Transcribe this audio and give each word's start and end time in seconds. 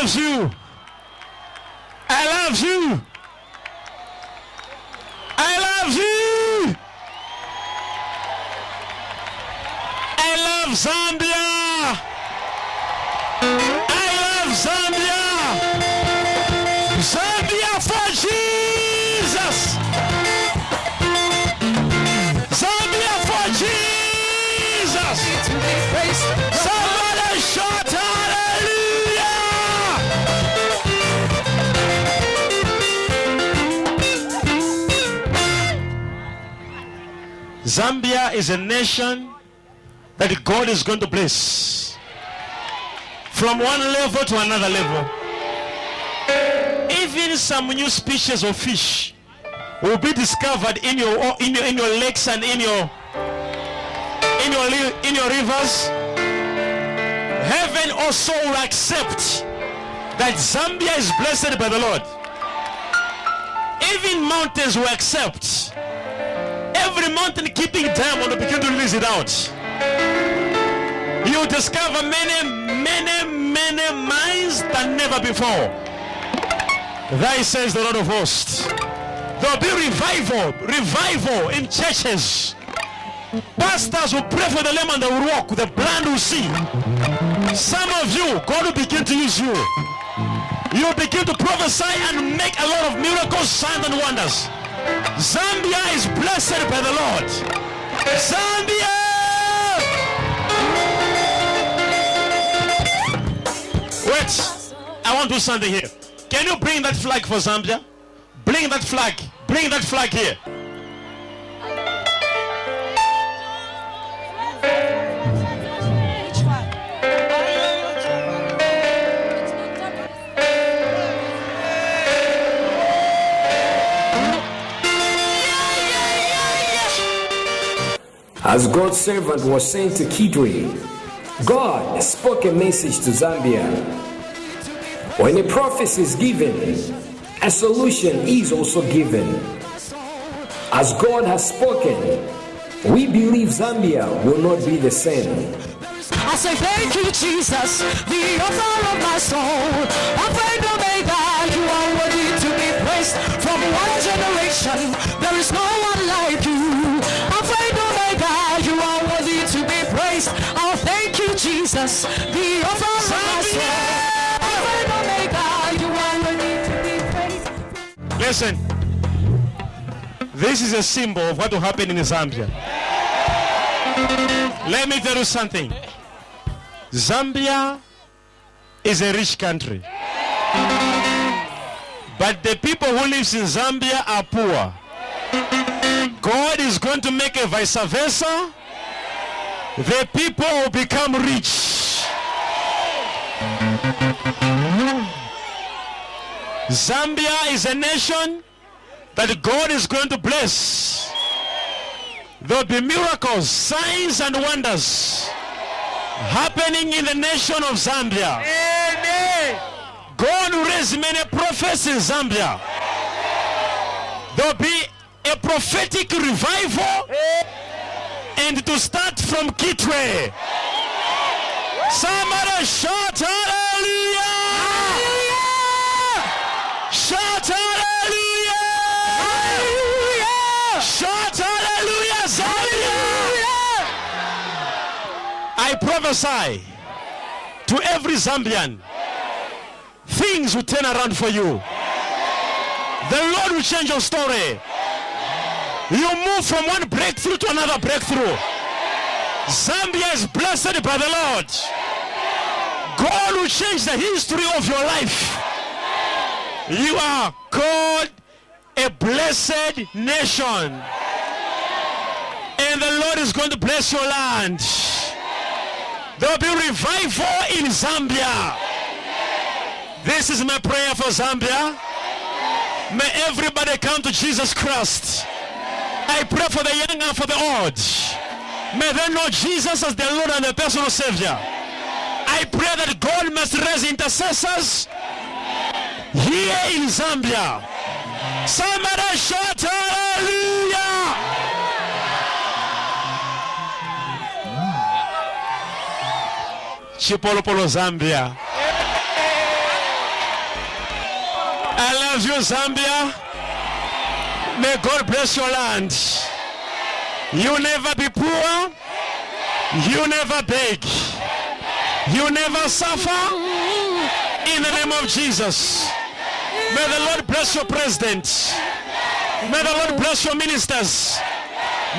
loves 0.00 0.16
you. 0.16 0.50
I 2.08 2.26
love 2.26 2.58
you. 2.58 3.00
I 5.36 5.52
love 5.66 5.94
you. 5.94 6.76
I 10.16 10.30
love 10.48 10.70
Zambia. 10.84 11.48
I 13.88 14.06
love 14.22 14.52
Zambia. 14.64 15.22
Zambia 17.12 17.72
for 17.82 18.10
Jesus. 18.12 18.49
Zambia 37.80 38.34
is 38.34 38.50
a 38.50 38.58
nation 38.58 39.30
that 40.18 40.44
God 40.44 40.68
is 40.68 40.82
going 40.82 41.00
to 41.00 41.06
bless 41.06 41.96
from 43.32 43.58
one 43.58 43.80
level 43.80 44.22
to 44.22 44.38
another 44.38 44.68
level. 44.68 45.08
Even 46.90 47.38
some 47.38 47.68
new 47.68 47.88
species 47.88 48.44
of 48.44 48.54
fish 48.54 49.14
will 49.82 49.96
be 49.96 50.12
discovered 50.12 50.76
in 50.84 50.98
your 50.98 51.16
in 51.40 51.54
your 51.54 51.64
in 51.64 51.78
your 51.78 51.88
lakes 52.04 52.28
and 52.28 52.44
in 52.44 52.60
your 52.60 52.90
in 54.44 54.52
your 54.52 54.66
in 55.08 55.14
your 55.14 55.30
rivers. 55.30 55.86
Heaven 57.48 57.92
also 57.92 58.34
will 58.44 58.56
accept 58.62 59.46
that 60.20 60.34
Zambia 60.36 60.98
is 60.98 61.10
blessed 61.16 61.58
by 61.58 61.70
the 61.70 61.78
Lord. 61.78 62.02
Even 63.94 64.28
mountains 64.28 64.76
will 64.76 64.88
accept. 64.88 65.72
Every 66.90 67.14
mountain 67.14 67.46
keeping 67.46 67.86
time 67.94 68.18
when 68.18 68.30
will 68.30 68.36
begin 68.36 68.60
to 68.60 68.66
release 68.66 68.94
it 68.94 69.04
out. 69.04 69.30
You 71.24 71.46
discover 71.46 72.02
many, 72.02 72.50
many, 72.82 73.30
many 73.30 73.86
mines 73.94 74.62
than 74.74 74.96
never 74.96 75.20
before. 75.20 75.70
Thy 77.22 77.42
says 77.42 77.74
the 77.74 77.82
Lord 77.84 77.94
of 77.94 78.08
hosts. 78.08 78.66
There 78.66 79.50
will 79.50 79.60
be 79.60 79.86
revival, 79.86 80.52
revival 80.66 81.50
in 81.50 81.68
churches. 81.68 82.56
Pastors 83.56 84.12
will 84.12 84.24
pray 84.24 84.48
for 84.50 84.64
the 84.64 84.72
lame 84.72 84.90
and 84.90 85.00
they 85.00 85.06
will 85.06 85.28
walk, 85.28 85.46
the 85.48 85.68
blind 85.68 86.06
will 86.06 86.18
see. 86.18 86.42
Some 87.54 87.88
of 88.02 88.10
you, 88.12 88.40
God 88.50 88.66
will 88.66 88.72
begin 88.72 89.04
to 89.04 89.16
use 89.16 89.38
you. 89.38 89.54
You 90.74 90.86
will 90.86 90.94
begin 90.94 91.24
to 91.24 91.34
prophesy 91.38 91.94
and 92.10 92.36
make 92.36 92.58
a 92.58 92.66
lot 92.66 92.82
of 92.90 93.00
miracles, 93.00 93.48
signs, 93.48 93.86
and 93.86 93.96
wonders. 94.00 94.48
Zambia 95.18 95.94
is 95.94 96.06
blessed 96.18 96.68
by 96.70 96.80
the 96.80 96.92
Lord. 96.92 97.28
Zambia! 98.28 98.96
Wait, 104.06 104.32
I 105.04 105.14
want 105.14 105.28
to 105.28 105.34
do 105.34 105.40
something 105.40 105.70
here. 105.70 105.90
Can 106.28 106.46
you 106.46 106.56
bring 106.56 106.82
that 106.82 106.96
flag 106.96 107.26
for 107.26 107.36
Zambia? 107.36 107.84
Bring 108.44 108.68
that 108.70 108.82
flag. 108.82 109.14
Bring 109.46 109.70
that 109.70 109.84
flag 109.84 110.10
here. 110.10 110.36
As 128.50 128.66
God's 128.66 129.00
servant 129.00 129.44
was 129.44 129.62
saying 129.70 129.94
to 129.94 130.04
Kitwe, 130.06 130.74
God 131.46 132.02
spoke 132.02 132.44
a 132.46 132.50
message 132.50 132.96
to 133.04 133.10
Zambia. 133.10 133.62
When 135.20 135.38
a 135.38 135.44
prophecy 135.44 136.02
is 136.02 136.16
given, 136.16 136.52
a 137.42 137.48
solution 137.48 138.26
is 138.26 138.50
also 138.50 138.82
given. 138.90 139.36
As 140.72 140.92
God 140.94 141.26
has 141.26 141.48
spoken, 141.54 141.96
we 142.92 143.06
believe 143.06 143.50
Zambia 143.50 144.08
will 144.24 144.38
not 144.42 144.66
be 144.66 144.78
the 144.78 144.90
same. 144.90 145.54
I 146.10 146.34
say 146.34 146.56
thank 146.56 146.92
you, 146.96 147.04
Jesus, 147.04 147.78
the 148.10 148.22
author 148.42 148.74
of 148.90 148.98
my 149.00 149.18
soul. 149.18 149.70
Alpha 150.18 150.44
and 150.50 150.66
Omega, 150.74 151.22
you 151.54 151.62
are 151.70 151.90
worthy 152.02 152.26
to 152.42 152.50
be 152.58 152.68
praised. 152.82 153.14
From 153.46 153.60
one 153.62 153.96
generation, 154.02 154.90
there 155.22 155.38
is 155.38 155.52
no 155.52 155.62
one 155.62 156.02
like 156.08 156.44
you. 156.44 156.69
Jesus, 161.80 162.02
the 162.04 162.60
author 162.66 162.84
of. 162.84 163.12
Alpha 164.42 164.72
and 164.80 164.92
Omega, 165.00 165.44
you 165.80 165.88
are 165.88 166.16
worthy 166.24 166.52
to 166.68 166.74
be 166.84 166.94
praised. 167.10 167.46
Listen. 168.20 168.54
This 170.34 170.62
is 170.62 170.72
a 170.72 170.82
symbol 170.82 171.22
of 171.22 171.38
what 171.38 171.52
will 171.52 171.60
happen 171.60 171.90
in 171.90 171.96
Zambia. 171.98 172.48
Let 174.70 174.88
me 174.88 175.00
tell 175.00 175.16
you 175.16 175.24
something. 175.24 175.72
Zambia 176.92 177.78
is 178.84 179.02
a 179.02 179.12
rich 179.12 179.38
country. 179.38 179.82
But 182.18 182.42
the 182.42 182.58
people 182.62 182.88
who 182.88 183.10
live 183.10 183.34
in 183.34 183.46
Zambia 183.46 184.02
are 184.06 184.22
poor. 184.22 184.74
God 186.22 186.60
is 186.60 186.78
going 186.78 187.00
to 187.02 187.10
make 187.10 187.42
a 187.42 187.46
vice 187.46 187.76
versa. 187.76 188.52
The 189.76 190.08
people 190.12 190.46
will 190.46 190.70
become 190.70 191.14
rich. 191.14 191.69
Zambia 196.70 197.52
is 197.52 197.66
a 197.66 197.74
nation 197.74 198.42
that 199.14 199.42
God 199.42 199.70
is 199.70 199.86
going 199.86 200.08
to 200.08 200.18
bless. 200.18 201.12
There'll 202.42 202.64
be 202.64 202.80
miracles, 202.80 203.50
signs, 203.50 204.20
and 204.20 204.34
wonders 204.36 205.28
happening 206.30 206.92
in 206.92 207.04
the 207.04 207.14
nation 207.14 207.56
of 207.56 207.76
Zambia. 207.76 208.42
God 210.16 210.52
will 210.52 210.64
raise 210.64 210.96
many 210.96 211.24
prophets 211.30 211.86
in 211.86 211.96
Zambia. 211.96 212.60
There'll 214.36 214.54
be 214.54 214.82
a 215.30 215.36
prophetic 215.36 216.12
revival 216.12 217.08
and 218.38 218.64
to 218.66 218.78
start 218.78 219.18
from 219.20 219.50
Kitwe. 219.50 220.32
Somebody 221.90 222.64
shout 222.64 223.18
hallelujah! 223.18 223.59
Prophesy 235.80 236.62
to 237.66 237.80
every 237.84 238.14
Zambian, 238.14 238.78
things 240.06 240.54
will 240.54 240.62
turn 240.62 240.84
around 240.84 241.16
for 241.16 241.28
you. 241.28 241.60
The 243.10 243.22
Lord 243.36 243.52
will 243.52 243.62
change 243.62 243.88
your 243.88 244.00
story. 244.00 244.60
You 245.90 246.08
move 246.24 246.44
from 246.44 246.66
one 246.66 246.88
breakthrough 246.88 247.36
to 247.36 247.50
another 247.50 247.78
breakthrough. 247.78 248.36
Zambia 249.46 250.14
is 250.14 250.26
blessed 250.26 250.82
by 250.82 250.96
the 250.96 251.08
Lord. 251.08 251.50
God 252.96 253.34
will 253.34 253.48
change 253.48 253.84
the 253.84 253.96
history 253.96 254.44
of 254.56 254.66
your 254.68 254.84
life. 254.84 255.36
You 256.68 256.96
are 256.96 257.34
called 257.50 258.10
a 258.76 258.90
blessed 258.90 259.94
nation. 259.94 260.82
And 262.58 262.80
the 262.80 263.00
Lord 263.04 263.18
is 263.18 263.32
going 263.32 263.50
to 263.50 263.58
bless 263.58 263.92
your 263.92 264.02
land. 264.02 264.60
There 266.20 266.28
will 266.28 266.38
be 266.38 266.68
revival 266.68 267.40
in 267.56 267.72
Zambia. 267.72 268.54
This 270.04 270.28
is 270.28 270.44
my 270.44 270.58
prayer 270.58 270.94
for 270.94 271.08
Zambia. 271.08 271.78
May 272.94 273.10
everybody 273.26 273.78
come 273.78 274.02
to 274.02 274.12
Jesus 274.12 274.52
Christ. 274.52 275.24
I 275.26 276.24
pray 276.24 276.46
for 276.50 276.62
the 276.62 276.76
young 276.76 277.00
and 277.00 277.16
for 277.16 277.26
the 277.26 277.34
old. 277.34 277.78
May 278.78 278.92
they 278.92 279.14
know 279.14 279.28
Jesus 279.30 279.82
as 279.82 279.96
their 279.96 280.12
Lord 280.12 280.30
and 280.30 280.44
their 280.44 280.52
personal 280.52 280.90
Savior. 280.90 281.32
I 281.32 282.44
pray 282.52 282.74
that 282.76 283.00
God 283.00 283.32
must 283.32 283.56
raise 283.56 283.88
intercessors 283.88 284.88
here 286.12 286.60
in 286.76 286.84
Zambia. 286.88 287.64
Somebody 288.46 289.16
Chipolopolo 297.10 297.66
Zambia. 297.66 298.36
I 301.76 301.92
love 301.98 302.24
you, 302.24 302.38
Zambia. 302.40 303.12
May 304.62 304.76
God 304.80 305.08
bless 305.08 305.36
your 305.36 305.50
land. 305.50 305.90
You 307.32 307.58
never 307.58 307.96
be 307.96 308.08
poor. 308.10 308.70
You 309.90 310.06
never 310.06 310.40
beg. 310.44 310.84
You 312.14 312.30
never 312.30 312.68
suffer. 312.68 313.34
In 314.46 314.62
the 314.62 314.70
name 314.70 314.92
of 315.02 315.08
Jesus. 315.08 315.90
May 316.76 316.86
the 316.86 317.00
Lord 317.06 317.26
bless 317.26 317.56
your 317.56 317.64
president. 317.64 318.54
May 319.50 319.64
the 319.64 319.72
Lord 319.72 320.00
bless 320.00 320.24
your 320.24 320.36
ministers. 320.36 321.18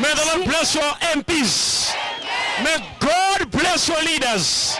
May 0.02 0.14
the 0.14 0.32
Lord 0.34 0.48
bless 0.48 0.74
your 0.74 0.90
MPs. 1.12 1.94
May 2.64 2.78
God 3.02 3.52
bless 3.52 3.90
your 3.90 4.02
leaders. 4.04 4.80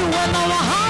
you 0.00 0.06
when 0.06 0.32
they 0.32 0.46
were 0.52 0.64
high. 0.72 0.89